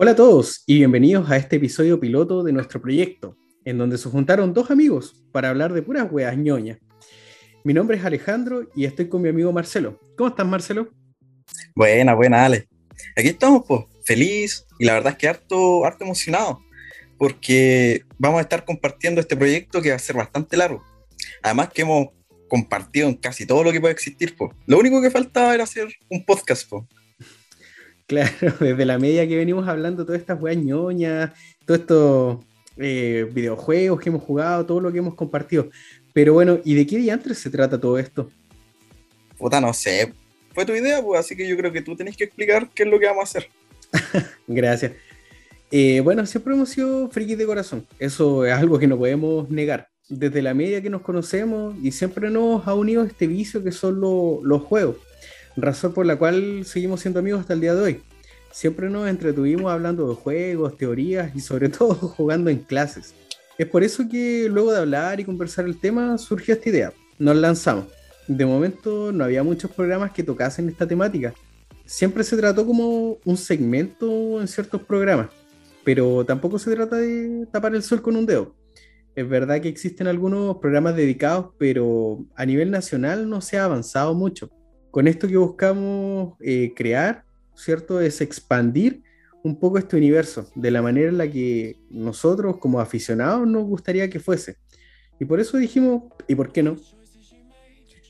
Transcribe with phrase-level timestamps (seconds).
[0.00, 4.08] Hola a todos y bienvenidos a este episodio piloto de nuestro proyecto, en donde se
[4.08, 6.78] juntaron dos amigos para hablar de puras weas ñoñas.
[7.64, 9.98] Mi nombre es Alejandro y estoy con mi amigo Marcelo.
[10.16, 10.88] ¿Cómo estás, Marcelo?
[11.74, 12.68] Buena, buena, Ale.
[13.16, 16.60] Aquí estamos, pues, feliz y la verdad es que harto, harto emocionado,
[17.18, 20.80] porque vamos a estar compartiendo este proyecto que va a ser bastante largo.
[21.42, 22.10] Además que hemos
[22.48, 24.52] compartido en casi todo lo que puede existir, pues.
[24.64, 26.84] Lo único que faltaba era hacer un podcast, pues.
[28.08, 31.30] Claro, desde la media que venimos hablando, todas estas weas ñoñas,
[31.66, 32.38] todos estos
[32.78, 35.68] eh, videojuegos que hemos jugado, todo lo que hemos compartido.
[36.14, 38.30] Pero bueno, ¿y de qué diantres se trata todo esto?
[39.36, 40.14] Puta, no sé.
[40.54, 42.88] Fue tu idea, pues, así que yo creo que tú tenés que explicar qué es
[42.88, 43.50] lo que vamos a hacer.
[44.48, 44.92] Gracias.
[45.70, 47.86] Eh, bueno, siempre hemos sido frikis de corazón.
[47.98, 49.90] Eso es algo que no podemos negar.
[50.08, 54.00] Desde la media que nos conocemos y siempre nos ha unido este vicio que son
[54.00, 54.96] los juegos
[55.56, 58.02] razón por la cual seguimos siendo amigos hasta el día de hoy.
[58.50, 63.14] Siempre nos entretuvimos hablando de juegos, teorías y sobre todo jugando en clases.
[63.58, 66.92] Es por eso que luego de hablar y conversar el tema surgió esta idea.
[67.18, 67.86] Nos lanzamos.
[68.28, 71.34] De momento no había muchos programas que tocasen esta temática.
[71.84, 75.30] Siempre se trató como un segmento en ciertos programas,
[75.82, 78.54] pero tampoco se trata de tapar el sol con un dedo.
[79.16, 84.14] Es verdad que existen algunos programas dedicados, pero a nivel nacional no se ha avanzado
[84.14, 84.50] mucho
[84.98, 88.00] con esto que buscamos eh, crear, ¿cierto?
[88.00, 89.04] Es expandir
[89.44, 94.10] un poco este universo de la manera en la que nosotros como aficionados nos gustaría
[94.10, 94.56] que fuese.
[95.20, 96.76] Y por eso dijimos, ¿y por qué no?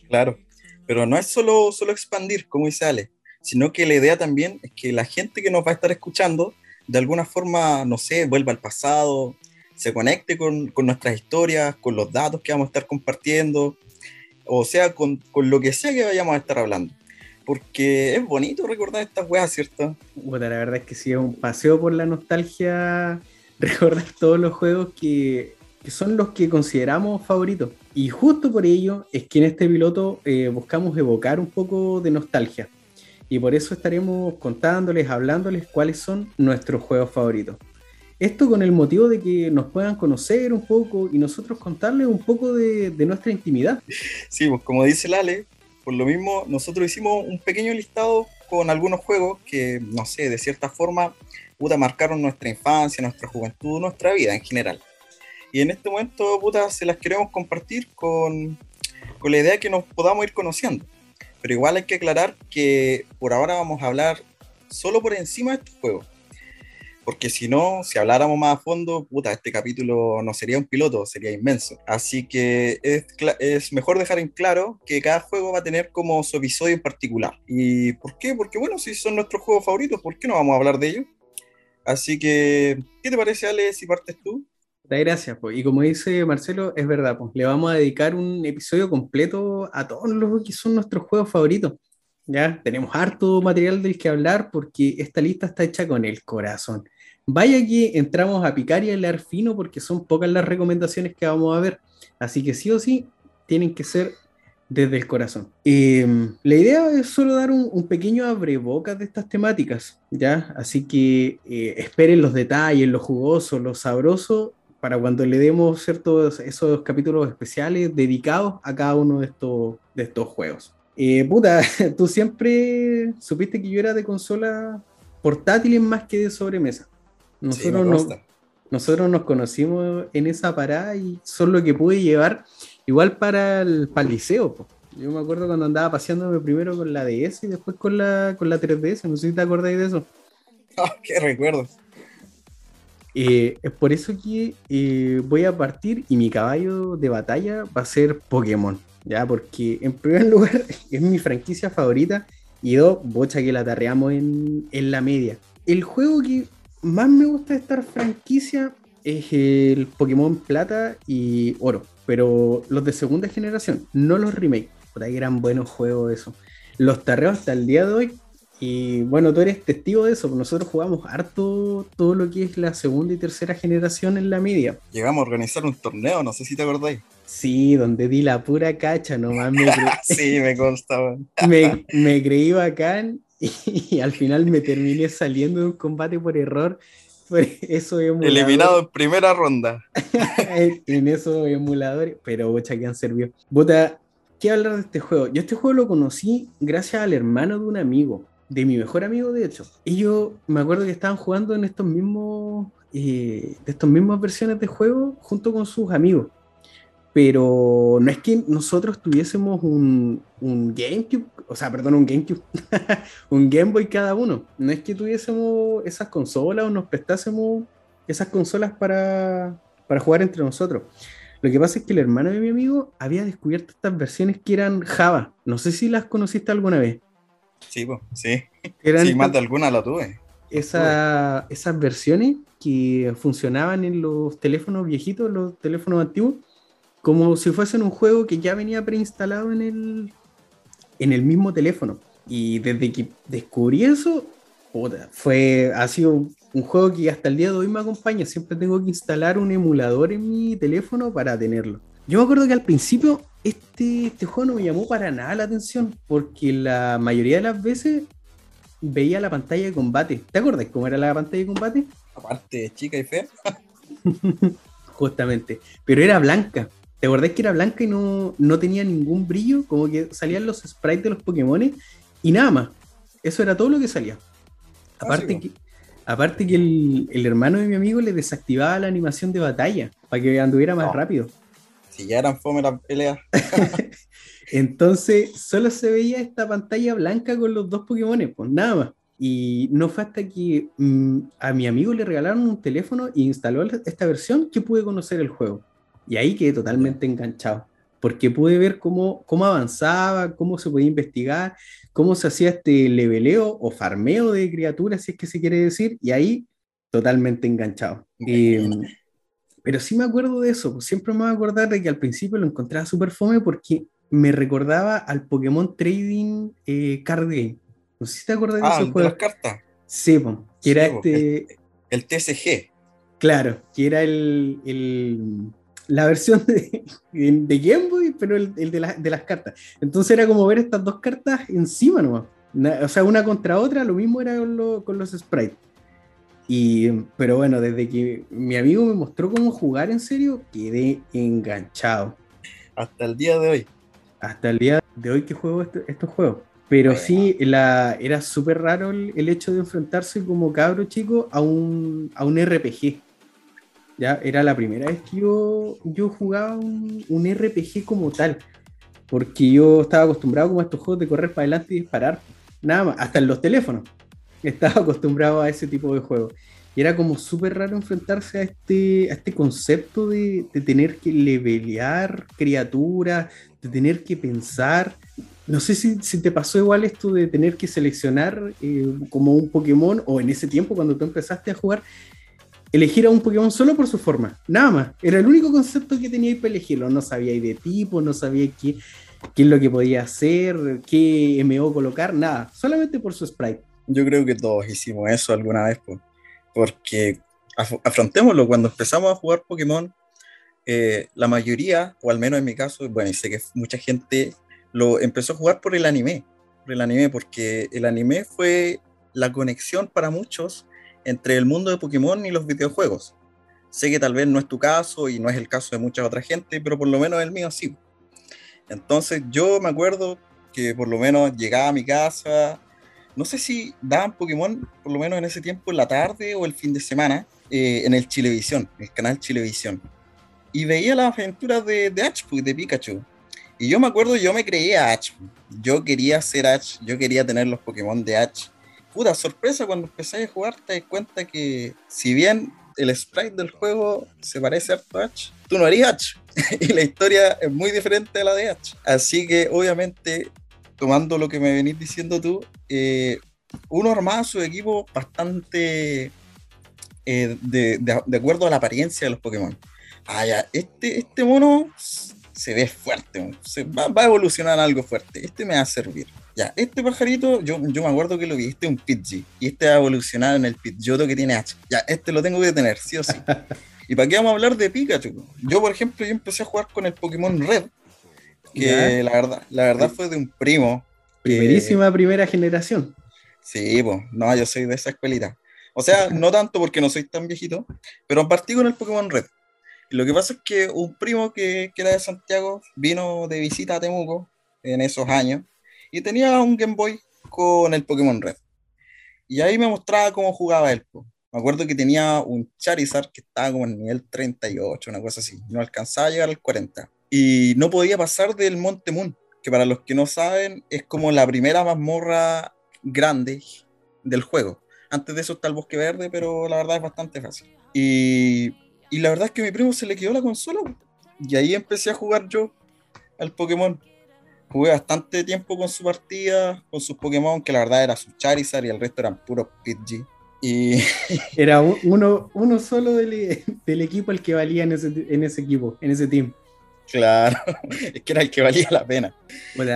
[0.08, 0.38] Claro,
[0.86, 3.10] pero no es solo, solo expandir, como dice Ale,
[3.42, 6.54] sino que la idea también es que la gente que nos va a estar escuchando,
[6.86, 9.36] de alguna forma, no sé, vuelva al pasado,
[9.74, 13.76] se conecte con, con nuestras historias, con los datos que vamos a estar compartiendo,
[14.48, 16.92] o sea, con, con, lo que sea que vayamos a estar hablando.
[17.44, 19.96] Porque es bonito recordar estas weas, ¿cierto?
[20.14, 23.20] Bueno, la verdad es que sí, es un paseo por la nostalgia
[23.58, 27.70] recordar todos los juegos que, que son los que consideramos favoritos.
[27.94, 32.10] Y justo por ello es que en este piloto eh, buscamos evocar un poco de
[32.10, 32.68] nostalgia.
[33.28, 37.56] Y por eso estaremos contándoles, hablándoles cuáles son nuestros juegos favoritos.
[38.18, 42.18] Esto con el motivo de que nos puedan conocer un poco y nosotros contarles un
[42.18, 43.80] poco de, nuestra intimidad.
[44.28, 45.46] Sí, pues como dice Lale,
[45.84, 50.38] por lo mismo nosotros hicimos un pequeño listado con algunos juegos que, no sé, de
[50.38, 51.14] cierta forma,
[51.58, 54.82] puta, marcaron nuestra infancia, nuestra juventud, nuestra vida en general.
[55.52, 58.58] Y en este momento, puta, se las queremos compartir con,
[59.20, 60.84] con la idea de que nos podamos ir conociendo.
[61.40, 64.18] Pero igual hay que aclarar que por ahora vamos a hablar
[64.68, 66.06] solo por encima de estos juegos
[67.08, 71.06] porque si no, si habláramos más a fondo, puta, este capítulo no sería un piloto,
[71.06, 71.78] sería inmenso.
[71.86, 73.06] Así que es,
[73.38, 76.82] es, mejor dejar en claro que cada juego va a tener como su episodio en
[76.82, 77.32] particular.
[77.46, 78.34] ¿Y por qué?
[78.34, 81.06] Porque bueno, si son nuestros juegos favoritos, ¿por qué no vamos a hablar de ellos?
[81.82, 84.46] Así que, ¿qué te parece, Ale, si partes tú?
[84.84, 85.56] Gracias, pues.
[85.56, 89.88] Y como dice Marcelo, es verdad, pues le vamos a dedicar un episodio completo a
[89.88, 91.72] todos los que son nuestros juegos favoritos.
[92.26, 96.84] Ya tenemos harto material del que hablar porque esta lista está hecha con el corazón.
[97.30, 101.26] Vaya que entramos a picar y a leer fino porque son pocas las recomendaciones que
[101.26, 101.78] vamos a ver.
[102.18, 103.06] Así que sí o sí,
[103.46, 104.12] tienen que ser
[104.66, 105.48] desde el corazón.
[105.62, 110.54] Em, la idea es solo dar un, pequeño abrebocas de estas temáticas, ¿ya?
[110.56, 116.40] Así que eh, esperen los detalles, lo jugoso, lo sabroso, para cuando le demos ciertos
[116.40, 120.74] esos capítulos especiales dedicados a cada uno de estos, de estos juegos.
[120.96, 121.60] Eh, puta,
[121.98, 124.82] tú siempre supiste que yo era de consola
[125.20, 126.88] portátiles más que de sobremesa.
[127.40, 128.06] Nosotros,
[128.70, 132.44] nosotros nos conocimos en esa parada y son lo que pude llevar
[132.86, 134.66] igual para el, para liceo.
[134.96, 138.50] Yo me acuerdo cuando andaba paseándome primero con la DS y después con la, con
[138.50, 139.08] la 3DS.
[139.08, 140.04] No sé si te acordáis de eso.
[140.76, 141.76] Oh, ¡Qué recuerdos!
[143.14, 147.82] Eh, es por eso que eh, voy a partir y mi caballo de batalla va
[147.82, 148.78] a ser Pokémon.
[149.04, 149.24] ¿ya?
[149.24, 152.26] Porque en primer lugar es mi franquicia favorita
[152.60, 155.38] y dos, bocha que la tarreamos en, en la media.
[155.64, 156.46] El juego que
[156.82, 158.72] más me gusta de esta franquicia
[159.04, 164.70] es el Pokémon Plata y Oro, pero los de segunda generación, no los remakes.
[164.92, 166.34] Por ahí eran buenos juegos eso.
[166.76, 168.18] Los tarreos hasta el día de hoy.
[168.60, 170.28] Y bueno, tú eres testigo de eso.
[170.28, 174.78] Nosotros jugamos harto todo lo que es la segunda y tercera generación en la media.
[174.92, 177.00] Llegamos a organizar un torneo, no sé si te acordáis.
[177.24, 179.66] Sí, donde di la pura cacha, nomás me
[180.02, 181.16] sí, me constaba.
[181.48, 183.20] me, me creí bacán
[183.66, 186.78] y, al final me terminé saliendo de un combate por error.
[187.62, 189.84] eso Eliminado en primera ronda.
[190.86, 193.30] en esos emuladores, pero bocha que han servido.
[193.50, 194.00] Bota,
[194.40, 195.28] ¿qué hablar de este juego?
[195.28, 198.24] Yo este juego lo conocí gracias al hermano de un amigo.
[198.48, 199.66] de mi mejor amigo, de hecho.
[199.84, 204.66] Ellos, me acuerdo que estaban jugando en estos mismos, eh, de estas mismas versiones de
[204.66, 206.28] juego junto con sus amigos.
[207.12, 212.40] Pero no es que nosotros tuviésemos un, un GameCube, o sea, perdón, un GameCube,
[213.30, 214.44] un Game Boy cada uno.
[214.58, 217.64] No es que tuviésemos esas consolas o nos prestásemos
[218.06, 220.82] esas consolas para, para jugar entre nosotros.
[221.40, 224.54] Lo que pasa es que el hermano de mi amigo había descubierto estas versiones que
[224.54, 225.32] eran Java.
[225.44, 227.00] No sé si las conociste alguna vez.
[227.68, 228.42] Sí, pues, sí.
[228.82, 230.18] sí, más de alguna la tuve.
[230.50, 236.36] Esa, esas versiones que funcionaban en los teléfonos viejitos, los teléfonos antiguos,
[237.02, 240.12] como si fuesen un juego que ya venía preinstalado en el,
[240.98, 241.98] en el mismo teléfono.
[242.26, 244.26] Y desde que descubrí eso,
[245.10, 248.26] fue, ha sido un juego que hasta el día de hoy me acompaña.
[248.26, 251.80] Siempre tengo que instalar un emulador en mi teléfono para tenerlo.
[252.06, 255.44] Yo me acuerdo que al principio este, este juego no me llamó para nada la
[255.44, 258.04] atención, porque la mayoría de las veces
[258.80, 260.22] veía la pantalla de combate.
[260.30, 261.84] ¿Te acuerdas cómo era la pantalla de combate?
[262.14, 263.26] Aparte, chica y fea.
[264.94, 265.60] Justamente.
[265.84, 266.68] Pero era blanca.
[267.00, 269.64] ¿Te acordás que era blanca y no, no tenía ningún brillo?
[269.66, 271.72] Como que salían los sprites de los Pokémon
[272.22, 272.68] y nada más.
[273.22, 274.18] Eso era todo lo que salía.
[274.98, 275.50] Aparte que,
[276.04, 280.40] aparte que el, hermano de mi amigo le desactivaba la animación de batalla para que
[280.40, 281.28] anduviera más rápido.
[281.90, 283.18] Si ya eran fome las peleas.
[284.50, 288.90] Entonces, solo se veía esta pantalla blanca con los dos Pokémon, pues nada más.
[289.20, 293.62] Y no fue hasta que mm, a mi amigo le regalaron un teléfono e instaló
[293.62, 295.62] esta versión que pude conocer el juego.
[296.08, 297.66] Y ahí quedé totalmente enganchado,
[298.00, 301.56] porque pude ver cómo, cómo avanzaba, cómo se podía investigar,
[301.92, 305.98] cómo se hacía este leveleo o farmeo de criaturas, si es que se quiere decir,
[306.00, 306.46] y ahí
[306.90, 308.06] totalmente enganchado.
[308.20, 308.70] Em,
[309.62, 311.98] pero sí me acuerdo de eso, pues siempre me voy a acordar de que al
[311.98, 317.58] principio lo encontraba súper fome porque me recordaba al Pokémon Trading eh, Card Game.
[318.00, 319.60] No sé si te acuerdas de ah, las cartas.
[319.84, 321.58] Sí, pues, que era este...
[321.90, 322.70] El, TSG.
[323.18, 325.52] Claro, que era el,
[325.88, 329.54] la versión de, de Game Boy, pero el, de, de, las cartas.
[329.80, 332.24] Entonces era como ver estas dos cartas encima nomás.
[332.82, 335.56] O sea, una contra otra, lo mismo era con, los sprites.
[336.46, 342.16] Y, pero bueno, desde que mi amigo me mostró cómo jugar en serio, quedé enganchado.
[342.74, 343.66] Hasta el día de hoy.
[344.20, 346.38] Hasta el día de hoy que juego estos juegos.
[346.68, 352.10] Pero sí, la, era súper raro el, hecho de enfrentarse como cabro chico a un,
[352.14, 353.00] a un RPG.
[353.98, 358.38] Ya era la primera vez que yo, yo jugaba un, RPG como tal,
[359.08, 362.20] porque yo estaba acostumbrado como a estos juegos de correr para adelante y disparar,
[362.62, 363.82] nada más, hasta en los teléfonos.
[364.42, 366.32] Estaba acostumbrado a ese tipo de juegos.
[366.76, 372.24] Y era como súper raro enfrentarse a este, a este concepto de, tener que levelear
[372.36, 374.94] criaturas, de tener que pensar.
[375.48, 380.04] No sé si, te pasó igual esto de tener que seleccionar eh, como un Pokémon,
[380.06, 381.82] o en ese tiempo cuando tú empezaste a jugar,
[382.72, 384.90] elegir a un Pokémon solo por su forma, nada más.
[385.02, 386.90] Era el único concepto que teníais para elegirlo.
[386.90, 388.76] No sabíais de tipo, no sabíais qué,
[389.34, 392.50] qué es lo que podía hacer, qué MO colocar, nada.
[392.54, 393.62] Solamente por su sprite.
[393.86, 395.80] Yo creo que todos hicimos eso alguna vez,
[396.54, 397.20] porque
[397.56, 399.92] afrontémoslo, cuando empezamos a jugar Pokémon,
[400.66, 404.34] eh, la mayoría, o al menos en mi caso, bueno, y sé que mucha gente
[404.72, 406.24] lo empezó a jugar por el anime,
[406.64, 408.80] por el anime, porque el anime fue
[409.14, 410.67] la conexión para muchos
[411.04, 413.14] entre el mundo de Pokémon y los videojuegos.
[413.70, 416.04] Sé que tal vez no es tu caso y no es el caso de mucha
[416.04, 417.76] otra gente, pero por lo menos el mío sí.
[418.68, 420.18] Entonces yo me acuerdo
[420.52, 422.60] que por lo menos llegaba a mi casa,
[423.14, 426.46] no sé si daban Pokémon por lo menos en ese tiempo en la tarde o
[426.46, 429.82] el fin de semana eh, en el Chilevisión, el canal Chilevisión.
[430.52, 433.02] Y veía las aventuras de, de Ash, de Pikachu.
[433.58, 435.10] Y yo me acuerdo, yo me creía Ash.
[435.60, 438.48] Yo quería ser Ash, yo quería tener los Pokémon de Ash
[438.98, 443.48] puta sorpresa cuando empecé a jugar, te das cuenta que si bien el sprite del
[443.48, 446.14] juego se parece a Ash, tú no eres Ash.
[446.60, 448.74] y la historia es muy diferente a la de Ash.
[448.84, 450.32] Así que obviamente,
[450.74, 453.20] tomando lo que me venís diciendo tú, eh,
[453.68, 456.10] uno armaba su equipo bastante
[457.06, 459.56] eh, de, acuerdo a la apariencia de los Pokémon.
[460.06, 465.24] Ah, ya, este, este mono se ve fuerte, se va, va, a evolucionar algo fuerte.
[465.24, 466.08] Este me va a servir.
[466.38, 469.48] Ya, este pajarito, yo, yo me acuerdo que lo vi, este es un Pidgey, y
[469.48, 471.56] este va a evolucionar en el Pidgeotto que tiene H.
[471.68, 473.14] Ya, este lo tengo que tener, sí o sí.
[473.88, 475.26] ¿Y para qué vamos a hablar de Pikachu?
[475.42, 477.64] Yo, por ejemplo, yo empecé a jugar con el Pokémon Red,
[478.54, 480.84] que la verdad, la verdad fue de un primo.
[481.22, 482.94] Primerísima primera generación.
[483.42, 485.36] Sí, pues, no, yo soy de esa escuelita.
[485.74, 487.66] O sea, no tanto porque no soy tan viejito,
[488.06, 489.24] pero partí con el Pokémon Red.
[489.90, 493.40] Y lo que pasa es que un primo que, que era de Santiago vino de
[493.40, 494.30] visita a Temuco
[494.62, 495.42] en esos años
[495.90, 498.36] y tenía un Game Boy con el Pokémon Red.
[499.26, 500.86] Y ahí me mostraba cómo jugaba él.
[501.30, 505.38] Me acuerdo que tenía un Charizard que estaba como en nivel 38, una cosa así.
[505.48, 506.90] No alcanzaba a llegar al 40.
[507.10, 511.12] Y no podía pasar del Monte Moon, que para los que no saben es como
[511.12, 513.42] la primera mazmorra grande
[514.04, 514.62] del juego.
[514.90, 517.54] Antes de eso está el Bosque Verde, pero la verdad es bastante fácil.
[517.74, 518.54] Y,
[518.90, 520.60] y la verdad es que a mi primo se le quedó la consola.
[521.20, 522.54] Y ahí empecé a jugar yo
[523.18, 523.78] al Pokémon.
[524.50, 528.64] Jugué bastante tiempo con su partida, con sus Pokémon, que la verdad era su Charizard
[528.64, 530.04] y el resto eran puros Pidgey.
[530.40, 530.80] Y...
[531.36, 535.76] Era uno, uno solo del, del, equipo el que valía en ese, en ese equipo,
[535.80, 536.32] en ese team.
[536.90, 537.36] Claro,
[537.94, 539.14] es que era el que valía la pena.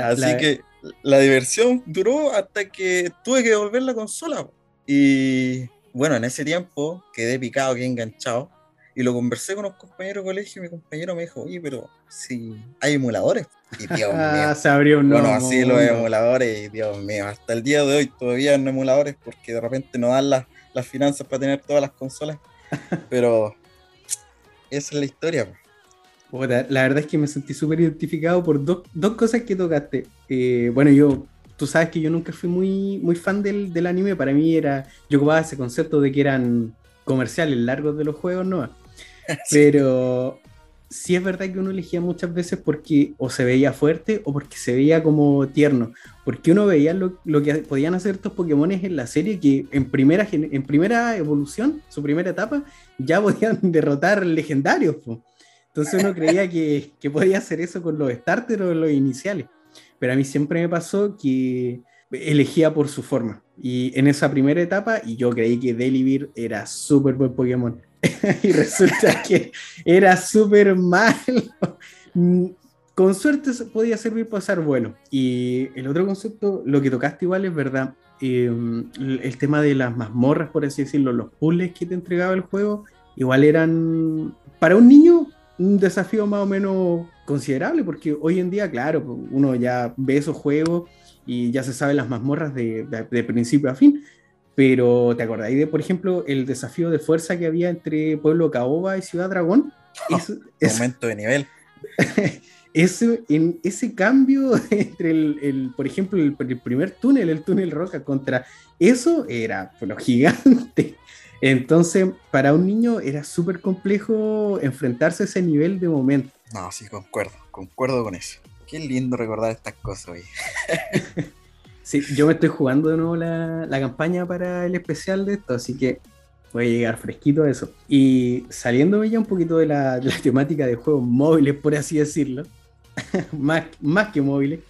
[0.04, 0.60] Así que
[1.02, 4.48] la diversión duró hasta que tuve que devolver la consola.
[4.86, 8.50] Y bueno, en ese tiempo quedé picado, quedé enganchado.
[8.94, 11.88] Y lo conversé con unos compañeros de colegio y mi compañero me dijo, oye, pero
[12.08, 13.46] si hay emuladores.
[13.78, 14.54] Y Dios mío.
[14.54, 18.06] Se abrió un Bueno, así los emuladores y Dios mío, hasta el día de hoy
[18.06, 21.92] todavía no emuladores porque de repente no dan las, las finanzas para tener todas las
[21.92, 22.38] consolas.
[23.08, 23.54] Pero
[24.70, 25.52] esa es la historia.
[26.30, 30.06] la verdad es que me sentí súper identificado por dos, dos, cosas que tocaste.
[30.28, 34.16] Eh, bueno, yo, tú sabes que yo nunca fui muy, muy fan del, del anime.
[34.16, 38.46] Para mí era, yo ocupaba ese concepto de que eran comerciales largos de los juegos,
[38.46, 38.81] ¿no?
[39.50, 40.40] Pero
[40.92, 44.56] sí es verdad que uno elegía muchas veces porque o se veía fuerte o porque
[44.56, 45.92] se veía como tierno.
[46.24, 50.28] Porque uno veía lo, que podían hacer estos Pokémon en la serie que en primera,
[50.30, 52.62] en primera evolución, su primera etapa,
[52.98, 54.96] ya podían derrotar legendarios.
[55.68, 59.46] Entonces uno creía que, que, podía hacer eso con los starters o los iniciales.
[59.98, 63.42] Pero a mí siempre me pasó que elegía por su forma.
[63.60, 67.80] Y en esa primera etapa, y yo creí que Delibir era súper buen Pokémon.
[68.42, 69.52] y resulta que
[69.84, 71.42] era súper malo.
[72.94, 74.94] Con suerte podía servir para ser bueno.
[75.10, 77.94] Y el otro concepto, lo que tocaste igual es verdad.
[78.20, 82.42] Em, el tema de las mazmorras, por así decirlo, los puzzles que te entregaba el
[82.42, 82.84] juego,
[83.16, 85.28] igual eran para un niño
[85.58, 90.36] un desafío más o menos considerable, porque hoy en día, claro, uno ya ve esos
[90.36, 90.90] juegos
[91.24, 94.02] y ya se sabe las mazmorras de principio a fin,
[94.54, 98.98] pero, ¿te acordáis de, por ejemplo, el desafío de fuerza que había entre Pueblo Caoba
[98.98, 99.72] y Ciudad Dragón?
[100.60, 101.46] momento de nivel.
[102.74, 108.44] ese, en ese cambio entre el, por ejemplo, el, primer túnel, el túnel Roca, contra
[108.78, 110.96] eso era bueno, gigante.
[111.40, 116.30] Entonces, para un niño era súper complejo enfrentarse a ese nivel de momento.
[116.52, 118.38] No, sí, concuerdo, concuerdo con eso.
[118.66, 120.22] Qué lindo recordar estas cosas hoy.
[121.82, 125.76] Sí, yo me estoy jugando de nuevo la, campaña para el especial de esto, así
[125.76, 126.00] que
[126.52, 127.72] voy a llegar fresquito a eso.
[127.88, 132.44] Y saliéndome ya un poquito de la, temática de juegos móviles, por así decirlo,
[133.32, 134.60] más, más que móviles,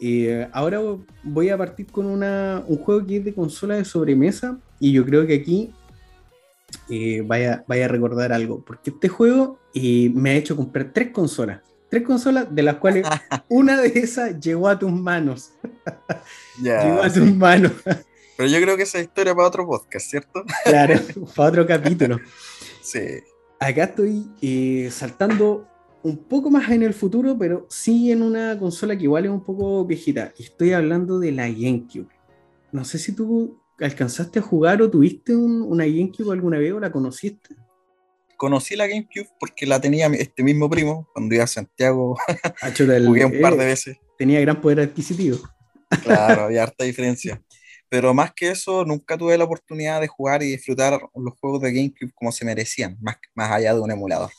[0.00, 0.80] eh, ahora
[1.22, 5.06] voy a partir con una, un juego que es de consola de sobremesa y yo
[5.06, 5.72] creo que aquí
[6.90, 11.10] eh, vaya, vaya a recordar algo, porque este juego eh, me ha hecho comprar tres
[11.10, 13.06] consolas tres consolas, de las cuales
[13.48, 15.52] una de esas llegó a tus manos.
[16.62, 17.72] llegó a tus manos.
[18.36, 20.44] Pero yo creo que esa historia para otro podcast, ¿cierto?
[20.64, 20.94] claro,
[21.36, 22.20] para otro capítulo.
[22.82, 23.00] Sí.
[23.58, 25.66] Acá estoy eh, saltando
[26.02, 29.42] un poco más en el futuro, pero sí en una consola que igual es un
[29.42, 30.32] poco viejita.
[30.38, 32.08] Estoy hablando de la GameCube.
[32.70, 36.92] No sé si tú alcanzaste a jugar o tuviste una GameCube alguna vez o la
[36.92, 37.56] conociste
[38.36, 42.16] conocí la GameCube porque la tenía este mismo primo cuando iba a Santiago.
[42.62, 43.98] Ah, jugué un par de eh, veces.
[44.18, 45.38] Tenía gran poder adquisitivo.
[46.02, 47.42] Claro, había harta diferencia.
[47.88, 51.72] Pero más que eso, nunca tuve la oportunidad de jugar y disfrutar los juegos de
[51.72, 54.30] GameCube como se merecían, más, más allá de un emulador.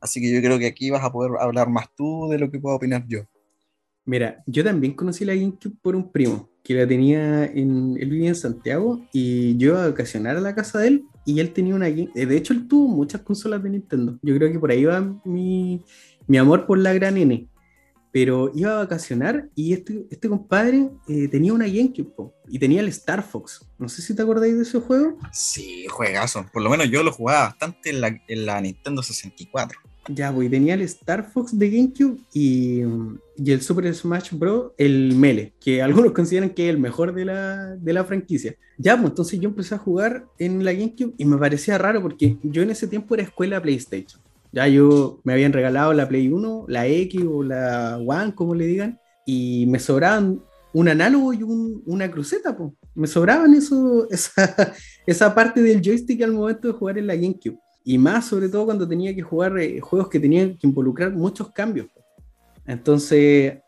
[0.00, 2.58] Así que yo creo que aquí vas a poder hablar más tú de lo que
[2.58, 3.20] puedo opinar yo.
[4.04, 7.96] Mira, yo también conocí la GameCube por un primo que la tenía en.
[8.00, 11.40] Él vivía en Santiago y yo iba a vacacionar a la casa de él y
[11.40, 11.88] él tenía una.
[11.88, 14.18] Eh, de hecho, él tuvo muchas consolas de Nintendo.
[14.22, 15.84] Yo creo que por ahí va mi,
[16.26, 17.48] mi amor por la gran N.
[18.12, 22.88] Pero iba a vacacionar y este, este compadre eh, tenía una GameCube y tenía el
[22.88, 23.68] Star Fox.
[23.78, 25.18] No sé si te acordáis de ese juego.
[25.32, 26.46] Sí, juegazo.
[26.50, 29.78] Por lo menos yo lo jugaba bastante en la, en la Nintendo 64.
[30.08, 34.72] Ya, pues tenía el Star Fox de GameCube y, el Super Smash Bros.
[34.78, 38.54] el Mele, que algunos consideran que es el mejor de la, de la franquicia.
[38.78, 42.36] Ya, pues entonces yo empecé a jugar en la GameCube y me parecía raro porque
[42.42, 44.20] yo en ese tiempo era escuela PlayStation.
[44.52, 48.66] Ya yo me habían regalado la Play 1, la X o la One, como le
[48.66, 50.40] digan, y me sobraban
[50.72, 52.72] un análogo y un, una cruceta, pues.
[52.94, 54.74] Me sobraban eso, esa,
[55.06, 57.58] esa parte del joystick al momento de jugar en la GameCube.
[57.88, 61.52] Y más sobre todo cuando tenía que jugar eh, juegos que tenían que involucrar muchos
[61.52, 61.86] cambios.
[62.66, 63.58] Entonces,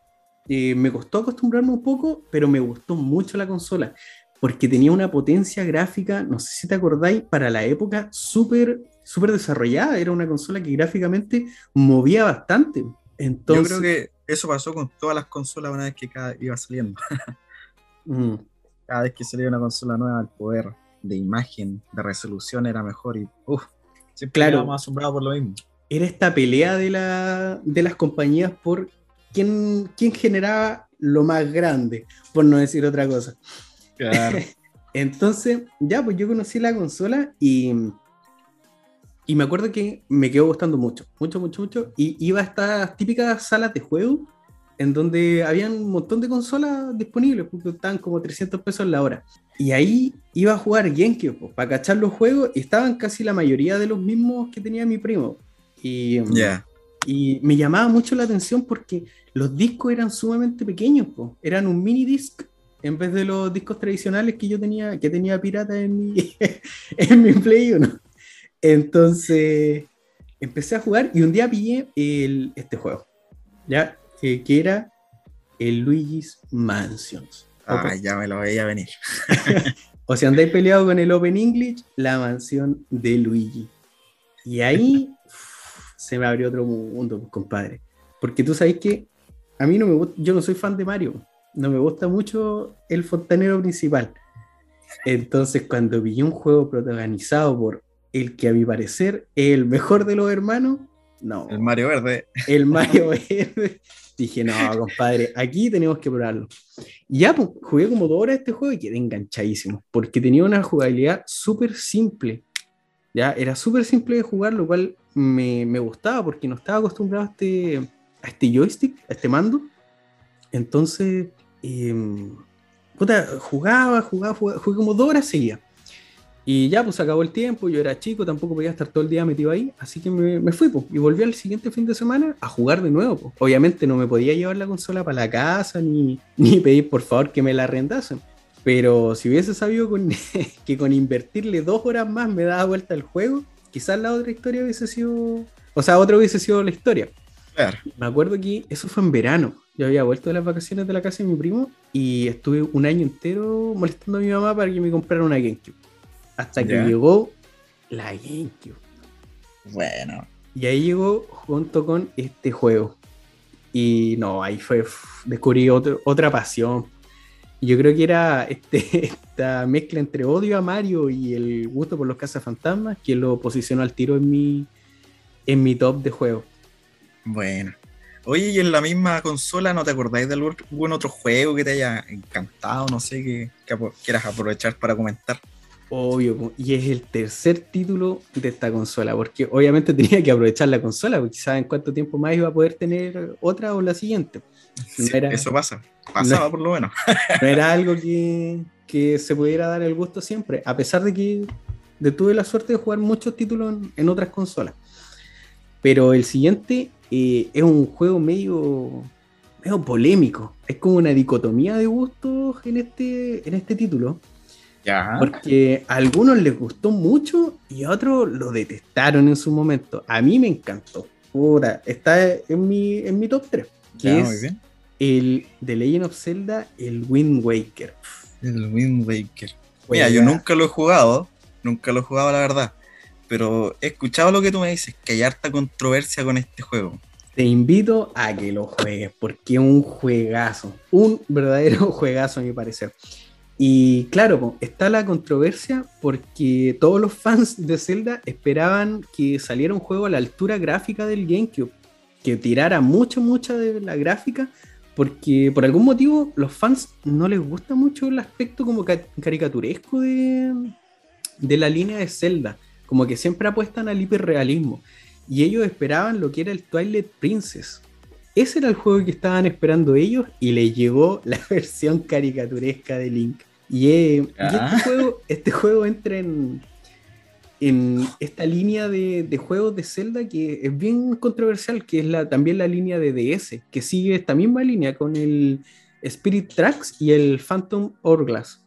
[0.47, 3.95] eh, me costó acostumbrarme un poco, pero me gustó mucho la consola,
[4.41, 9.31] porque tenía una potencia gráfica, no sé si te acordáis, para la época súper súper
[9.31, 12.85] desarrollada, era una consola que gráficamente movía bastante.
[13.17, 16.55] Entonces, Yo creo que eso pasó con todas las consolas una vez que cada iba
[16.55, 17.01] saliendo.
[18.05, 18.35] mm,
[18.85, 23.17] Cada vez que salía una consola nueva, el poder de imagen, de resolución era mejor
[23.17, 23.65] y uff,
[24.19, 24.71] siempre Claro.
[24.73, 25.55] asombrados por lo mismo.
[25.89, 28.89] era esta pelea de, la, de las compañías por
[29.33, 33.33] quién, quién generaba lo más grande, por no decir otra cosa.
[33.97, 34.37] Claro.
[34.93, 37.73] Entonces, ya, pues yo conocí la consola y,
[39.25, 41.93] y me acuerdo que me quedó gustando mucho, mucho, mucho, mucho.
[41.95, 44.27] Y iba a estas típicas salas de juego
[44.77, 49.23] en donde habían un montón de consolas disponibles, porque estaban como 300 pesos la hora.
[49.59, 53.33] Y ahí iba a jugar GameCube, pues, para cachar los juegos, y estaban casi la
[53.33, 55.37] mayoría de los mismos que tenía mi primo.
[55.83, 56.65] Y, Ya.
[57.05, 61.37] y me llamaba mucho la atención porque los discos eran sumamente pequeños, po.
[61.41, 62.41] eran un mini disc
[62.81, 66.35] en vez de los discos tradicionales que yo tenía, que tenía pirata en mi,
[66.97, 67.99] en mi Play 1.
[68.61, 69.83] Entonces
[70.39, 73.05] empecé a jugar y un día pillé el, este juego,
[73.67, 73.97] ¿ya?
[74.21, 74.91] Eh, que era
[75.59, 77.48] el Luigi's Mansions.
[77.69, 78.89] Ah, ya me lo veía venir.
[80.11, 83.69] O si andáis peleado con el Open English, la mansión de Luigi.
[84.43, 85.07] Y ahí
[85.97, 87.79] se me abrió otro mundo, pues, compadre.
[88.19, 89.07] Porque tú sabes que
[89.59, 91.13] a mí no me gusta, yo no soy fan de Mario.
[91.53, 94.11] No me gusta mucho el fontanero principal.
[95.05, 100.05] Entonces, cuando vi un juego protagonizado por el que a mi parecer es el mejor
[100.05, 100.79] de los hermanos,
[101.21, 101.47] no.
[101.51, 102.25] El Mario Verde.
[102.47, 103.79] el Mario Verde.
[104.19, 106.49] Dije, no, compadre, aquí tenemos que probarlo.
[107.07, 110.61] Y ya, pues, jugué como dos horas este juego y quedé enganchadísimo, porque tenía una
[110.61, 112.43] jugabilidad súper simple.
[113.13, 117.27] Ya, era súper simple de jugar, lo cual me, me gustaba, porque no estaba acostumbrado
[117.27, 117.77] a este,
[118.21, 119.61] a este joystick, a este mando.
[120.51, 121.27] Entonces,
[121.63, 122.35] em,
[122.97, 125.61] puta, jugaba, jugaba, jugaba, jugué como dos horas seguidas.
[126.51, 129.23] Y ya, pues acabó el tiempo, yo era chico, tampoco podía estar todo el día
[129.23, 132.35] metido ahí, así que me, me fui, pues, y volví al siguiente fin de semana
[132.41, 133.17] a jugar de nuevo.
[133.17, 133.33] Pues.
[133.37, 137.31] Obviamente no me podía llevar la consola para la casa, ni, ni pedir por favor
[137.31, 138.19] que me la arrendasen.
[138.63, 140.09] Pero si hubiese sabido con-
[140.65, 144.63] que con invertirle dos horas más me daba vuelta el juego, quizás la otra historia
[144.63, 145.45] hubiese sido...
[145.75, 147.09] O sea, otra hubiese sido la historia.
[147.53, 147.77] Claro.
[147.95, 149.53] Me acuerdo que eso fue en verano.
[149.77, 152.87] Yo había vuelto de las vacaciones de la casa de mi primo y estuve un
[152.87, 155.75] año entero molestando a mi mamá para que me comprara una GameCube.
[156.39, 157.31] Hasta que llegó
[157.89, 158.75] la GameCube.
[159.65, 160.25] Bueno.
[160.55, 162.95] Y ahí llegó junto con este juego.
[163.73, 164.85] Y no, ahí fue,
[165.25, 166.85] descubrí otro- otra pasión.
[167.61, 172.07] Yo creo que era este, esta mezcla entre odio a Mario y el gusto por
[172.07, 174.65] los cazafantasmas que lo posicionó al tiro en mi,
[175.45, 176.45] en mi top de juego.
[177.25, 177.73] Bueno.
[178.23, 181.71] Oye, y en la misma consola, ¿no te acordáis de algún otro juego que te
[181.71, 182.85] haya encantado?
[182.89, 183.51] No sé, que,
[184.05, 185.37] quieras aprovechar para comentar.
[185.91, 190.81] Obvio, y es el tercer título de esta consola, porque obviamente tenía que aprovechar la
[190.81, 194.39] consola, porque saben cuánto tiempo más iba a poder tener otra o la siguiente.
[194.77, 195.81] No Sí, era- Eso pasa.
[196.13, 196.91] Pasaba por lo menos.
[197.41, 201.45] No era algo que, que se pudiera dar el gusto siempre, a pesar de que
[201.99, 204.73] de, tuve la suerte de jugar muchos títulos en, en otras consolas.
[205.81, 209.03] Pero el siguiente eh, es un juego medio,
[209.63, 214.19] medio polémico, es como una dicotomía de gustos en este, en este título.
[214.89, 215.15] Ya.
[215.19, 220.03] Porque a algunos les gustó mucho y a otros lo detestaron en su momento.
[220.07, 221.07] A mí me encantó.
[221.31, 223.65] Puta, está en mi, en mi top 3.
[223.99, 224.59] Que Ya, es muy bien.
[224.99, 227.93] el The Legend of Zelda, el Wind Waker.
[228.41, 229.51] El Wind Waker.
[229.89, 231.27] Mira, yo nunca lo he jugado,
[231.63, 232.73] nunca lo he jugado, la verdad.
[233.27, 236.97] Pero he escuchado lo que tú me dices, que hay harta controversia con este juego.
[237.35, 240.75] Te invito a que lo juegues porque es un juegazo.
[240.91, 242.91] Un verdadero juegazo, a mi parecer.
[243.61, 249.81] Y claro, está la controversia porque todos los fans de Zelda esperaban que saliera un
[249.81, 251.69] juego a la altura gráfica del GameCube,
[252.23, 254.47] que tirara mucho, mucha de la gráfica,
[254.95, 259.99] porque por algún motivo los fans no les gusta mucho el aspecto como ca- caricaturesco
[259.99, 260.53] de,
[261.37, 264.81] de la línea de Zelda, como que siempre apuestan al hiperrealismo,
[265.27, 267.81] y ellos esperaban lo que era el Twilight Princess.
[268.35, 273.09] Ese era el juego que estaban esperando ellos y les llegó la versión caricaturesca de
[273.11, 273.41] Link.
[273.69, 274.71] Y, eh, y Ah.
[274.75, 276.61] este, juego, este juego entra en,
[277.59, 282.27] en esta línea de, de juegos de Zelda que es bien controversial, que es la,
[282.29, 285.59] también la línea de DS, que sigue esta misma línea con el
[286.01, 288.65] Spirit Tracks y el Phantom Hourglass,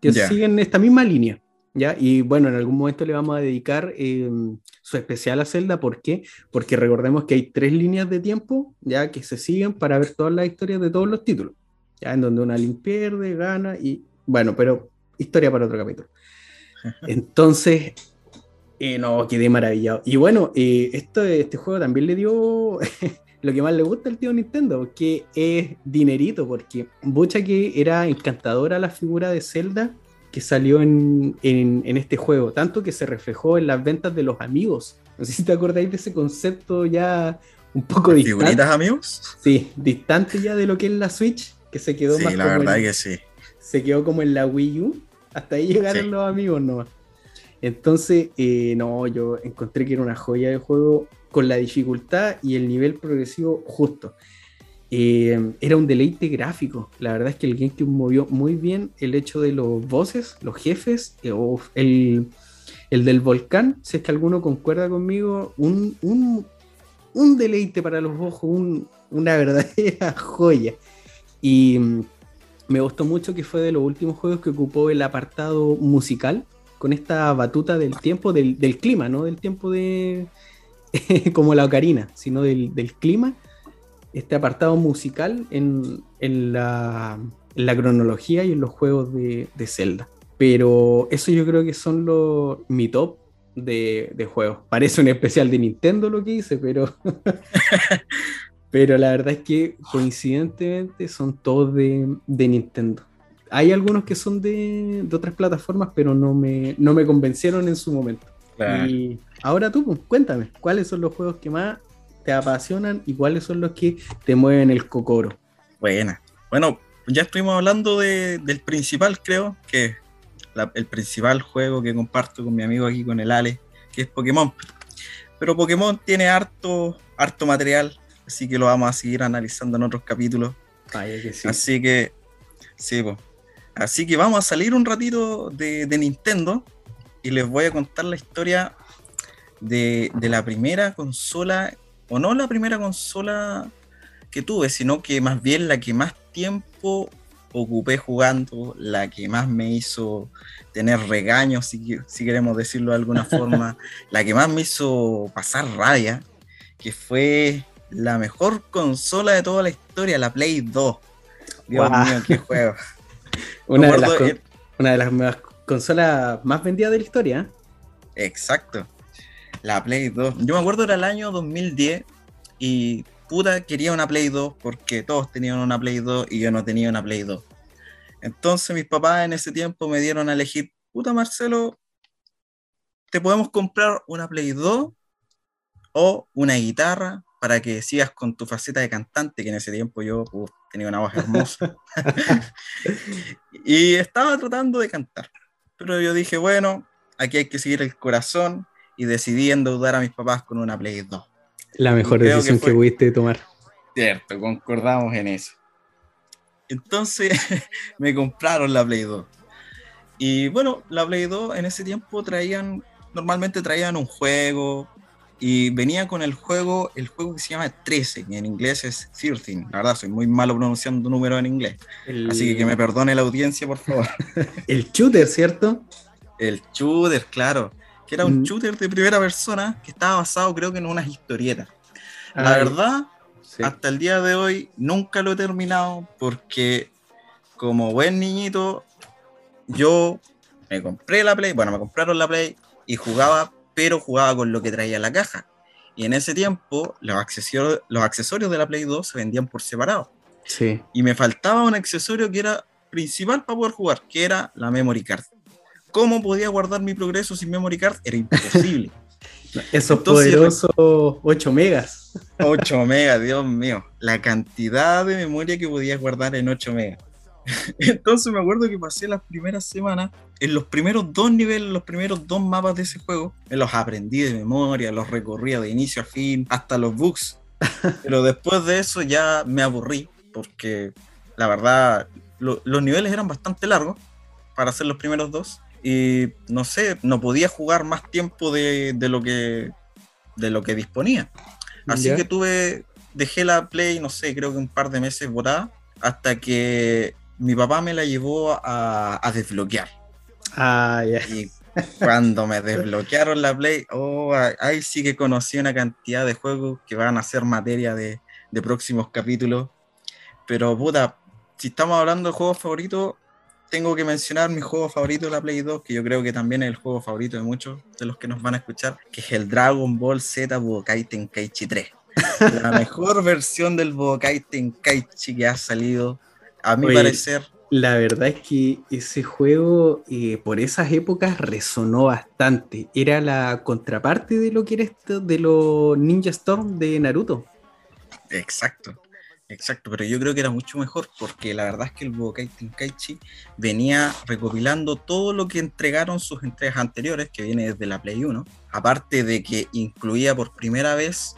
[0.00, 0.28] que Ya.
[0.28, 1.40] siguen esta misma línea.
[1.74, 1.96] ¿ya?
[1.98, 5.78] Y bueno, en algún momento le vamos a dedicar em, su especial a Zelda.
[5.78, 6.22] ¿Por qué?
[6.50, 9.10] Porque recordemos que hay tres líneas de tiempo, ¿ya?
[9.12, 11.52] Que se siguen para ver todas las historias de todos los títulos,
[12.00, 12.12] ¿ya?
[12.14, 14.88] En donde una Link pierde, gana y, bueno, pero
[15.18, 16.08] historia para otro capítulo.
[17.02, 17.92] Entonces,
[18.78, 20.02] eh, no, quedé maravillado.
[20.04, 22.78] Y bueno, eh, esto, este juego también le dio
[23.42, 28.06] lo que más le gusta al tío Nintendo, que es dinerito, porque mucha que era
[28.06, 29.94] encantadora la figura de Zelda
[30.30, 35.00] que salió en, este juego, tanto que se reflejó en las ventas de los amigos.
[35.18, 37.40] No sé si te acordáis de ese concepto ya
[37.74, 38.44] un poco distante.
[38.44, 39.36] ¿Figuritas amigos?
[39.40, 42.76] Sí, distante ya de lo que es la Switch, que se quedó sí, la verdad
[42.76, 43.18] que sí.
[43.60, 44.96] Se quedó como en la Wii U,
[45.32, 46.88] hasta ahí llegaron los amigos nomás.
[47.62, 52.56] Entonces, eh, no, yo encontré que era una joya de juego con la dificultad y
[52.56, 54.14] el nivel progresivo justo.
[54.90, 56.90] Eh, era un deleite gráfico.
[56.98, 60.56] La verdad es que el GameCube movió muy bien el hecho de los voces, los
[60.56, 62.30] jefes, eh, o el,
[62.90, 69.36] del volcán, si es que alguno concuerda conmigo, un, un, deleite para los ojos, una
[69.36, 70.74] verdadera joya.
[71.40, 71.78] Y
[72.70, 76.44] me gustó mucho que fue de los últimos juegos que ocupó el apartado musical
[76.78, 80.28] con esta batuta del tiempo, del, clima, no del tiempo de
[81.34, 83.34] como la ocarina, sino del, clima,
[84.12, 87.18] este apartado musical en, la,
[87.56, 90.08] cronología y en los juegos de, Zelda.
[90.38, 93.18] Pero eso yo creo que son los mi top
[93.56, 94.58] de, juegos.
[94.68, 96.94] Parece un especial de Nintendo lo que hice, pero,
[98.70, 103.02] pero la verdad es que coincidentemente son todos de Nintendo
[103.50, 107.92] hay algunos que son de, otras plataformas, pero no me, no me convencieron en su
[107.92, 108.26] momento.
[108.86, 111.78] Y ahora tú, pues, cuéntame, ¿cuáles son los juegos que más
[112.24, 115.36] te apasionan y cuáles son los que te mueven el cocoro?
[115.80, 116.20] Buena.
[116.50, 119.96] Bueno, ya estuvimos hablando del principal, creo, que es
[120.74, 123.60] el principal juego que comparto con mi amigo aquí, con el Ale,
[123.92, 124.52] que es Pokémon.
[125.38, 127.98] Pero Pokémon tiene harto, harto material,
[128.32, 130.54] así que lo vamos a seguir analizando en otros capítulos.
[130.90, 131.48] que sí.
[131.48, 132.12] Así que,
[132.76, 133.16] sí, pues
[133.74, 136.64] Así que vamos a salir un ratito de, Nintendo
[137.22, 138.74] y les voy a contar la historia
[139.60, 141.74] de, la primera consola,
[142.08, 143.70] o no la primera consola
[144.30, 147.08] que tuve, sino que más bien la que más tiempo
[147.52, 150.28] ocupé jugando, la que más me hizo
[150.72, 153.76] tener regaños, si, si queremos decirlo de alguna forma,
[154.10, 156.22] la que más me hizo pasar rabia,
[156.78, 160.96] que fue la mejor consola de toda la historia, la Play 2.
[161.68, 162.74] Dios mío, qué juego.
[163.66, 164.10] Una, de las,
[164.78, 167.50] una de las consolas más vendidas de la historia.
[168.16, 168.86] Exacto.
[169.62, 170.34] La Play 2.
[170.38, 172.04] Yo me acuerdo era el año 2010
[172.58, 176.64] y puta quería una Play 2 porque todos tenían una Play 2 y yo no
[176.64, 177.44] tenía una Play 2.
[178.22, 181.78] Entonces mis papás en ese tiempo me dieron a elegir, puta Marcelo,
[183.10, 184.92] te podemos comprar una Play 2
[185.92, 190.02] o una guitarra para que sigas con tu faceta de cantante, que en ese tiempo
[190.02, 190.24] yo
[190.70, 191.74] tenía una voz hermosa.
[193.64, 195.30] y estaba tratando de cantar.
[195.78, 198.66] Pero yo dije, bueno, aquí hay que seguir el corazón
[198.98, 201.30] y decidí endeudar a mis papás con una Play 2.
[201.78, 203.40] La mejor decisión que, pudiste tomar.
[203.94, 205.52] Cierto, concordamos en eso.
[206.68, 207.32] Entonces
[207.98, 209.24] me compraron la Play 2.
[210.18, 214.86] Y bueno, la Play 2 en ese tiempo traían, normalmente traían un juego,
[215.40, 219.10] y venía con el juego, el juego que se llama 13, que en inglés es
[219.18, 219.66] 13.
[219.70, 221.76] La verdad, soy muy malo pronunciando números en inglés.
[222.28, 224.06] Así que que me perdone la audiencia, por favor.
[224.66, 225.82] el shooter, ¿cierto?
[226.38, 227.72] El shooter, claro.
[228.06, 228.42] Que era un mm.
[228.42, 231.68] shooter de primera persona que estaba basado, creo que en unas historietas.
[232.34, 233.06] La verdad,
[233.62, 236.90] hasta el día de hoy nunca lo he terminado porque,
[237.56, 238.84] como buen niñito,
[239.66, 240.20] yo
[240.68, 244.60] me compré la Play, bueno, me compraron la Play y jugaba pero jugaba con lo
[244.60, 245.46] que traía la caja.
[245.96, 249.62] Y en ese tiempo los accesorios, los accesorios de la Play 2 se vendían por
[249.62, 250.12] separado.
[250.44, 250.82] Sí.
[250.92, 255.02] Y me faltaba un accesorio que era principal para poder jugar, que era la memory
[255.02, 255.24] card.
[255.92, 257.96] ¿Cómo podía guardar mi progreso sin memory card?
[258.04, 258.90] Era imposible.
[259.72, 262.12] Esos poderosos 8 megas.
[262.38, 263.82] 8 megas, Dios mío.
[263.98, 266.98] La cantidad de memoria que podías guardar en 8 megas.
[267.78, 272.26] Entonces me acuerdo que pasé las primeras semanas, en los primeros dos niveles, los primeros
[272.26, 276.04] dos mapas de ese juego, me los aprendí de memoria, los recorría de inicio a
[276.04, 277.38] fin, hasta los bugs.
[278.02, 280.92] Pero después de eso ya me aburrí, porque
[281.36, 283.98] la verdad los niveles eran bastante largos
[284.56, 285.60] para hacer los primeros dos.
[285.82, 289.70] Y no sé, no podía jugar más tiempo de, lo, que,
[290.36, 291.30] de lo que disponía.
[291.86, 295.70] Así que tuve, dejé la Play, no sé, creo que un par de meses botada,
[296.00, 299.88] hasta que mi papá me la llevó a, desbloquear.
[300.56, 301.20] Ah, ya.
[301.28, 301.50] Y
[301.98, 306.96] Cuando me desbloquearon la Play, oh, ahí sí que conocí una cantidad de juegos que
[306.96, 309.68] van a ser materia de, de próximos capítulos.
[310.46, 311.16] Pero puta,
[311.56, 313.14] si estamos hablando de juegos favoritos,
[313.70, 316.62] tengo que mencionar mi juego favorito de la Play 2, que yo creo que también
[316.62, 319.32] es el juego favorito de muchos de los que nos van a escuchar, que es
[319.32, 321.86] el Dragon Ball Z Budokai Tenkaichi 3.
[322.62, 326.18] La mejor versión del Budokai Tenkaichi que ha salido,
[326.62, 327.46] a mi parecer.
[327.70, 332.88] La verdad es que ese juego eh, por esas épocas resonó bastante.
[332.94, 337.44] Era la contraparte de lo que era esto de los Ninja Storm de Naruto.
[338.30, 339.00] Exacto.
[339.50, 342.46] Exacto, pero yo creo que era mucho mejor porque la verdad es que el Budokai
[342.46, 343.18] Tenkaichi
[343.56, 348.44] venía recopilando todo lo que entregaron sus entregas anteriores, que viene desde la Play 1,
[348.70, 351.34] aparte de que incluía por primera vez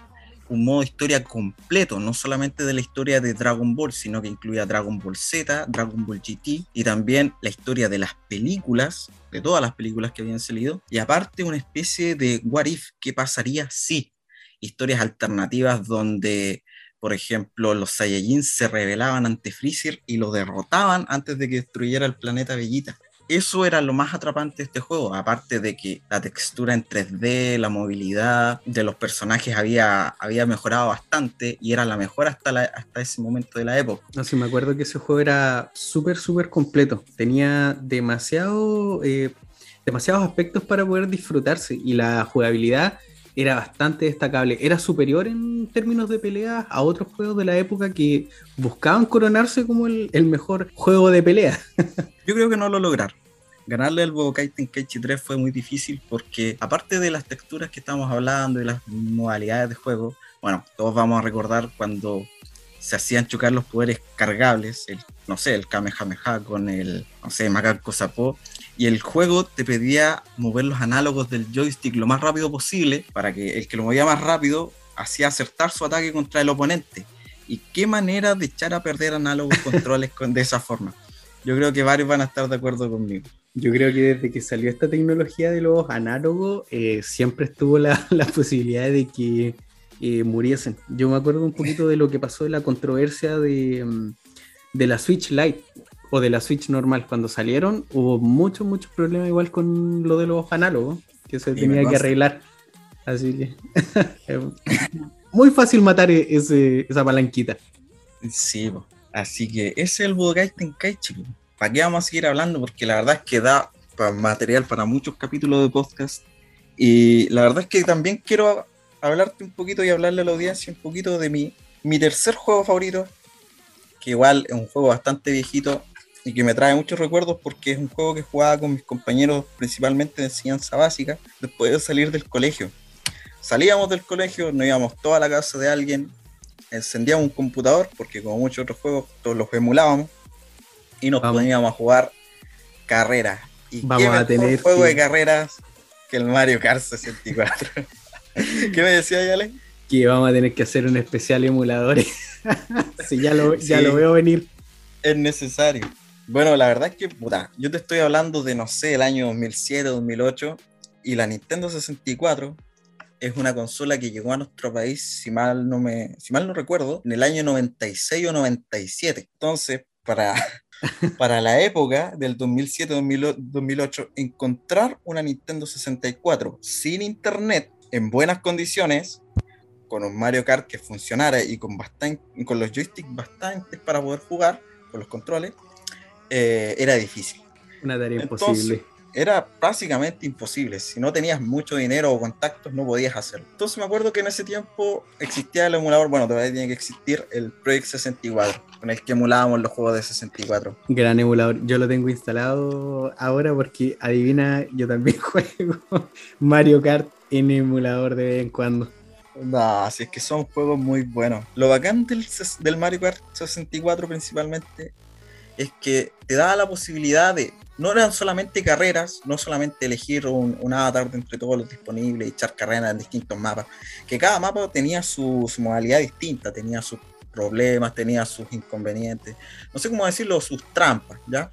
[0.52, 4.66] un modo historia completo, no solamente de la historia de Dragon Ball, sino que incluía
[4.66, 9.62] Dragon Ball Z, Dragon Ball GT y también la historia de las películas, de todas
[9.62, 14.12] las películas que habían salido, y aparte una especie de What If, ¿qué pasaría si?
[14.60, 16.62] Historias alternativas donde
[17.02, 22.06] por ejemplo, los Saiyajins se rebelaban ante Freezer y lo derrotaban antes de que destruyera
[22.06, 22.96] el planeta Bellita.
[23.28, 27.58] Eso era lo más atrapante de este juego, aparte de que la textura en 3D,
[27.58, 33.00] la movilidad de los personajes había, había mejorado bastante y era la mejor hasta, hasta
[33.00, 34.04] ese momento de la época.
[34.14, 37.04] No, sí, me acuerdo que ese juego era súper, súper completo.
[37.16, 39.32] Tenía demasiado, eh,
[39.86, 42.98] demasiados aspectos para poder disfrutarse y la jugabilidad
[43.34, 44.58] era bastante destacable.
[44.60, 49.66] Era superior en términos de pelea a otros juegos de la época que buscaban coronarse
[49.66, 51.58] como el, mejor juego de pelea.
[52.26, 53.16] Yo creo que no lo lograron.
[53.66, 58.10] Ganarle al Budokai Tenkaichi 3 fue muy difícil porque aparte de las texturas que estamos
[58.10, 62.26] hablando y las modalidades de juego, bueno, todos vamos a recordar cuando
[62.80, 67.48] se hacían chocar los poderes cargables, el, no sé, el Kamehameha con el, no sé,
[67.48, 68.36] Macaco Sapo,
[68.76, 73.32] y el juego te pedía mover los análogos del joystick lo más rápido posible para
[73.32, 77.04] que el que lo movía más rápido hacía acertar su ataque contra el oponente.
[77.48, 80.94] Y qué manera de echar a perder análogos controles con, de esa forma.
[81.44, 83.28] Yo creo que varios van a estar de acuerdo conmigo.
[83.54, 88.06] Yo creo que desde que salió esta tecnología de los análogos, eh, siempre estuvo la,
[88.10, 89.54] la, posibilidad de que
[90.00, 90.76] eh, muriesen.
[90.88, 94.14] Yo me acuerdo un poquito de lo que pasó en la controversia de, mm,
[94.72, 95.62] de la Switch Lite
[96.14, 97.06] o de la Switch normal.
[97.06, 101.88] Cuando salieron hubo muchos, muchos problemas igual con lo de los análogos que se tenía
[101.88, 102.42] que arreglar.
[103.06, 103.56] Así que
[105.32, 107.56] muy fácil matar e-, ese, esa palanquita.
[108.30, 108.70] Sí,
[109.10, 111.24] así que ese es el Budokai Tenkaichi.
[111.58, 112.60] ¿Para qué vamos a seguir hablando?
[112.60, 113.70] Porque la verdad es que da
[114.14, 116.24] material para muchos capítulos de podcast.
[116.76, 118.66] Y la verdad es que también quiero
[119.00, 122.64] hablarte un poquito y hablarle a la audiencia un poquito de mi, mi tercer juego
[122.64, 123.08] favorito,
[123.98, 125.82] que igual es un juego bastante viejito,
[126.24, 129.44] y que me trae muchos recuerdos porque es un juego que jugaba con mis compañeros
[129.56, 132.70] principalmente de enseñanza básica después de salir del colegio.
[133.40, 136.10] Salíamos del colegio, nos íbamos toda la casa de alguien,
[136.70, 140.08] encendíamos un computador porque como muchos otros juegos todos los emulábamos
[141.00, 142.12] y nos poníamos a jugar
[142.86, 143.40] carreras.
[143.70, 145.56] Y Vamos qué a tener juego de carreras
[146.08, 147.68] que el Mario Kart 64.
[148.34, 149.50] ¿Qué me decía Yale?
[149.88, 152.06] Que vamos a tener que hacer un especial emuladores.
[153.08, 154.46] sí, ya lo, ya lo veo venir.
[155.02, 155.90] Es necesario.
[156.28, 159.26] Bueno, la verdad es que, puta, yo te estoy hablando de, no sé, el año
[159.26, 160.56] 2007, 2008,
[161.04, 162.56] y la Nintendo 64
[163.18, 166.54] es una consola que llegó a nuestro país, si mal no me, si mal no
[166.54, 169.28] recuerdo, en el año 96 o 97.
[169.32, 170.34] Entonces, para,
[171.18, 179.22] para la época del 2007-2008, encontrar una Nintendo 64 sin internet, en buenas condiciones,
[179.88, 184.20] con un Mario Kart que funcionara y con, bastante, con los joysticks bastantes para poder
[184.20, 185.52] jugar, con los controles,
[186.34, 187.42] eh, era difícil.
[187.82, 188.82] Una tarea imposible.
[189.12, 190.80] Era básicamente imposible.
[190.80, 193.44] Si no tenías mucho dinero o contactos, no podías hacerlo.
[193.50, 197.26] Entonces me acuerdo que en ese tiempo existía el emulador, bueno, todavía tiene que existir
[197.30, 200.74] el Project 64, con el que emulábamos los juegos de 64.
[200.88, 201.58] Gran emulador.
[201.66, 206.08] Yo lo tengo instalado ahora porque, adivina, yo también juego
[206.40, 208.90] Mario Kart en emulador de vez en cuando.
[209.34, 211.44] No, así es que son juegos muy buenos.
[211.56, 212.26] Lo bacán del,
[212.60, 214.94] del Mario Kart 64 principalmente
[215.56, 220.72] es que te daba la posibilidad de, no eran solamente carreras, no solamente elegir un,
[220.72, 223.66] avatar de entre todos los disponibles y echar carreras en distintos mapas,
[224.06, 226.98] que cada mapa tenía su, modalidad distinta, tenía sus
[227.32, 229.36] problemas, tenía sus inconvenientes,
[229.72, 231.50] no sé cómo decirlo, sus trampas, ¿ya?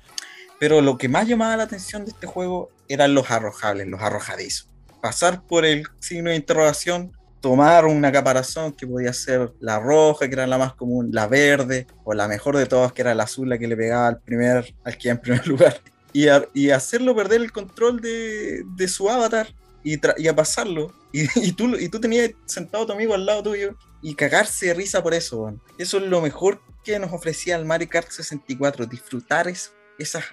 [0.60, 4.68] Pero lo que más llamaba la atención de este juego eran los arrojables, los arrojadizos.
[5.02, 10.34] Pasar por el signo de interrogación tomar una caparazón que podía ser la roja, que
[10.34, 13.50] era la más común, la verde, o la mejor de todas, que era la azul,
[13.50, 15.80] la que le pegaba al primer, al que en primer lugar.
[16.14, 19.48] y, y hacerlo perder el control de, de su avatar
[19.84, 20.92] y, y a pasarlo.
[21.14, 24.68] Y, y tú, y tú tenías sentado a tu amigo al lado tuyo y cagarse
[24.68, 25.54] de risa por eso.
[25.78, 30.24] Eso es lo mejor que nos ofrecía el Mario Kart 64, disfrutar es- esas,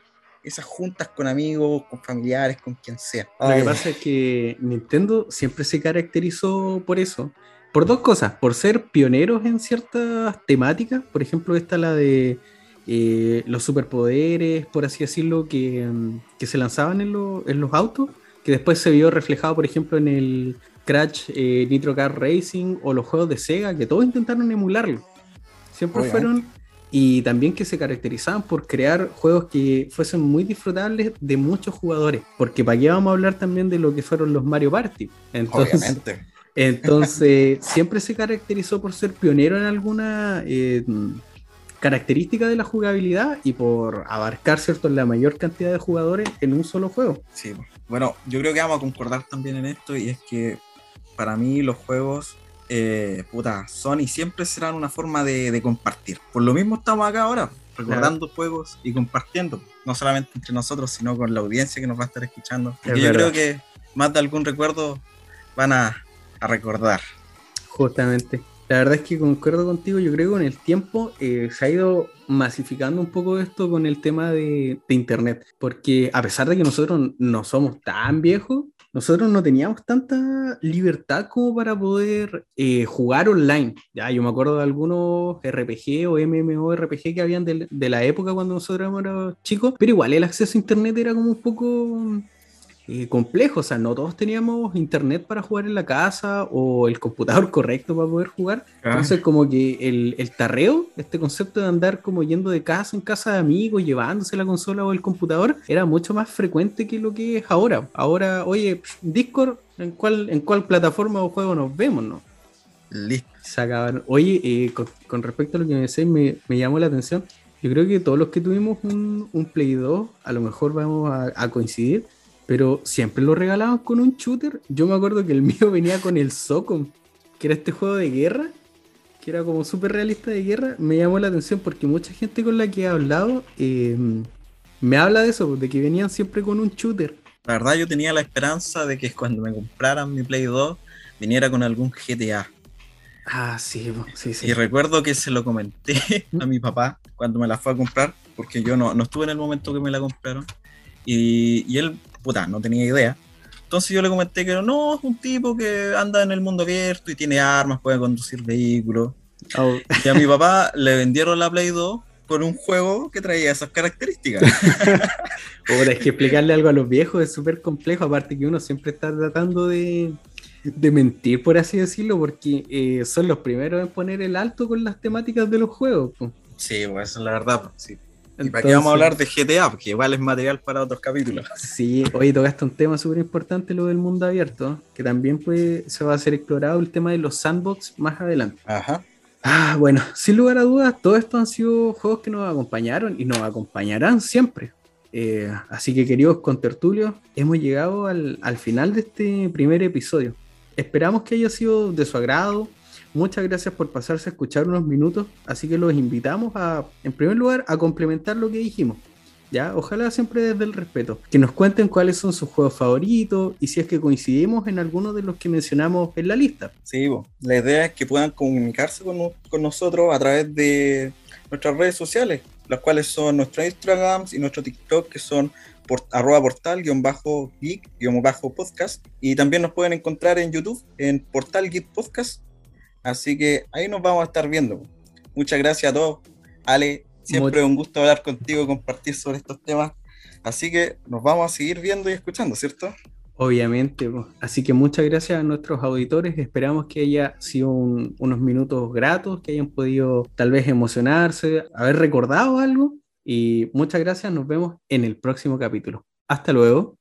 [0.47, 3.29] esas juntas con amigos, con familiares, con quien sea.
[3.41, 7.33] Lo que pasa es que Nintendo siempre se caracterizó por eso.
[7.73, 8.33] Por dos cosas.
[8.41, 11.03] Por ser pioneros en ciertas temáticas.
[11.13, 12.39] Por ejemplo, esta la de
[12.87, 17.75] eh, los superpoderes, por así decirlo, que, mm, que se lanzaban en, lo- en los
[17.75, 18.09] autos.
[18.45, 22.93] Que después se vio reflejado, por ejemplo, en el Crash eh, Nitro Car Racing o
[22.95, 25.03] los juegos de Sega, que todos intentaron emularlo.
[25.73, 26.11] Siempre Obviamente.
[26.11, 26.47] fueron
[26.91, 32.23] y también que se caracterizaban por crear juegos que fuesen muy disfrutables de muchos jugadores,
[32.39, 35.11] porque para qué vamos a hablar también de lo que fueron los Mario Party.
[35.33, 36.27] Entonces, obviamente.
[36.55, 40.85] entonces siempre se caracterizó por ser pionero en alguna eh,
[41.81, 46.65] característica de la jugabilidad y por abarcar cierto la mayor cantidad de jugadores en un
[46.65, 47.21] solo juego.
[47.33, 47.53] Sí,
[47.89, 50.59] bueno, yo creo que vamos a concordar también en esto y es que
[51.17, 52.37] para mí los juegos,
[52.69, 56.21] eh, puta, son y siempre serán una forma de, de compartir.
[56.33, 61.17] Por lo mismo estamos acá ahora, recordando juegos y compartiendo, no solamente entre nosotros, sino
[61.17, 62.77] con la audiencia que nos va a estar escuchando.
[62.83, 63.61] Porque yo creo que
[63.95, 65.01] más de algún recuerdo
[65.55, 66.05] van a,
[66.41, 67.01] a recordar.
[67.69, 68.43] Justamente.
[68.69, 71.69] La verdad es que concuerdo contigo, yo creo que con el tiempo eh, se ha
[71.69, 76.57] ido masificando un poco esto con el tema de, de Internet, porque a pesar de
[76.57, 82.85] que nosotros no somos tan viejos, nosotros no teníamos tanta libertad como para poder eh,
[82.85, 83.75] jugar online.
[83.93, 88.33] Ya, yo me acuerdo de algunos RPG o MMORPG que habían de, de la época
[88.35, 92.23] cuando nosotros éramos chicos, pero igual el acceso a Internet era como un poco
[92.89, 97.01] eh, complejo, o sea, no todos teníamos internet para jugar en la casa o el
[97.01, 98.65] computador correcto para poder jugar.
[98.85, 103.01] Entonces, como que el, el tarreo, este concepto de andar como yendo de casa en
[103.01, 107.13] casa de amigos, llevándose la consola o el computador, era mucho más frecuente que lo
[107.13, 107.89] que es ahora.
[107.93, 112.23] Ahora, oye, Discord, ¿en cuál, en cuál plataforma o juego nos vemos, no?
[112.91, 113.29] Listo.
[113.43, 114.05] Se acabaron.
[114.07, 117.25] Oye, eh, con, con respecto a lo que me decís, me, me llamó la atención.
[117.63, 121.11] Yo creo que todos los que tuvimos un, un Play 2, a lo mejor vamos
[121.11, 122.05] a, a coincidir,
[122.47, 124.61] pero siempre lo regalaban con un shooter.
[124.69, 126.87] Yo me acuerdo que el mío venía con el Socom,
[127.39, 128.49] que era este juego de guerra,
[129.21, 130.77] que era como súper realista de guerra.
[130.79, 133.97] Me llamó la atención porque mucha gente con la que he hablado eh,
[134.81, 137.17] me habla de eso, de que venían siempre con un shooter.
[137.45, 140.77] La verdad yo tenía la esperanza de que cuando me compraran mi Play 2
[141.21, 142.49] viniera con algún GTA.
[143.27, 144.47] Ah, sí, sí, sí.
[144.47, 148.15] Y recuerdo que se lo comenté a mi papá cuando me la fue a comprar,
[148.37, 150.47] porque yo no, no estuve en el momento que me la compraron.
[151.05, 153.17] Y, y él, puta, no tenía idea.
[153.63, 157.11] Entonces yo le comenté que no, es un tipo que anda en el mundo abierto
[157.11, 159.13] y tiene armas, puede conducir vehículos.
[159.57, 163.53] Oh, Y a mi papá le vendieron la Play 2 con un juego que traía
[163.53, 164.43] esas características.
[165.69, 168.93] Ahora, es que explicarle algo a los viejos es súper complejo, aparte que uno siempre
[168.93, 170.13] está tratando de,
[170.65, 174.83] de mentir, por así decirlo, porque eh, son los primeros en poner el alto con
[174.83, 176.13] las temáticas de los juegos.
[176.19, 176.33] po.
[176.57, 177.63] Sí, pues la verdad.
[177.63, 177.99] pues,
[178.39, 179.71] ¿Y para qué vamos a hablar de GTA?
[179.71, 181.47] Porque igual es material para otros capítulos.
[181.57, 186.05] Sí, oye, tocaste un tema súper importante, lo del mundo abierto, que también puede, se
[186.05, 188.59] va a ser explorado el tema de los sandbox más adelante.
[188.65, 189.03] Ajá.
[189.43, 193.25] Ah, bueno, sin lugar a dudas, todos estos han sido juegos que nos acompañaron y
[193.25, 194.73] nos acompañarán siempre.
[195.13, 200.35] Eh, así que, queridos contertulios, hemos llegado al, al final de este primer episodio.
[200.77, 202.69] Esperamos que haya sido de su agrado.
[203.17, 205.27] Muchas gracias por pasarse a escuchar unos minutos.
[205.47, 208.99] Así que los invitamos a, en primer lugar, a complementar lo que dijimos.
[209.51, 209.75] ¿ya?
[209.75, 211.19] Ojalá siempre desde el respeto.
[211.31, 215.15] Que nos cuenten cuáles son sus juegos favoritos y si es que coincidimos en alguno
[215.15, 216.73] de los que mencionamos en la lista.
[216.83, 217.09] Sí,
[217.41, 221.15] la idea es que puedan comunicarse con nosotros a través de
[221.51, 225.51] nuestras redes sociales, las cuales son nuestro Instagram y nuestro TikTok, que son
[225.89, 229.07] por, arroba portal guion bajo geek guion bajo podcast.
[229.23, 232.43] Y también nos pueden encontrar en YouTube, en portal geek podcast.
[233.07, 234.83] Así que ahí nos vamos a estar viendo.
[235.35, 236.19] Muchas gracias a todos.
[236.65, 239.93] Ale, siempre Mu- un gusto hablar contigo compartir sobre estos temas.
[240.43, 242.93] Así que nos vamos a seguir viendo y escuchando, ¿cierto?
[243.37, 246.37] Obviamente, así que muchas gracias a nuestros auditores.
[246.39, 251.97] Esperamos que haya sido un- unos minutos gratos, que hayan podido tal vez emocionarse, haber
[251.97, 252.95] recordado algo.
[253.25, 256.05] Y muchas gracias, nos vemos en el próximo capítulo.
[256.29, 256.97] Hasta luego.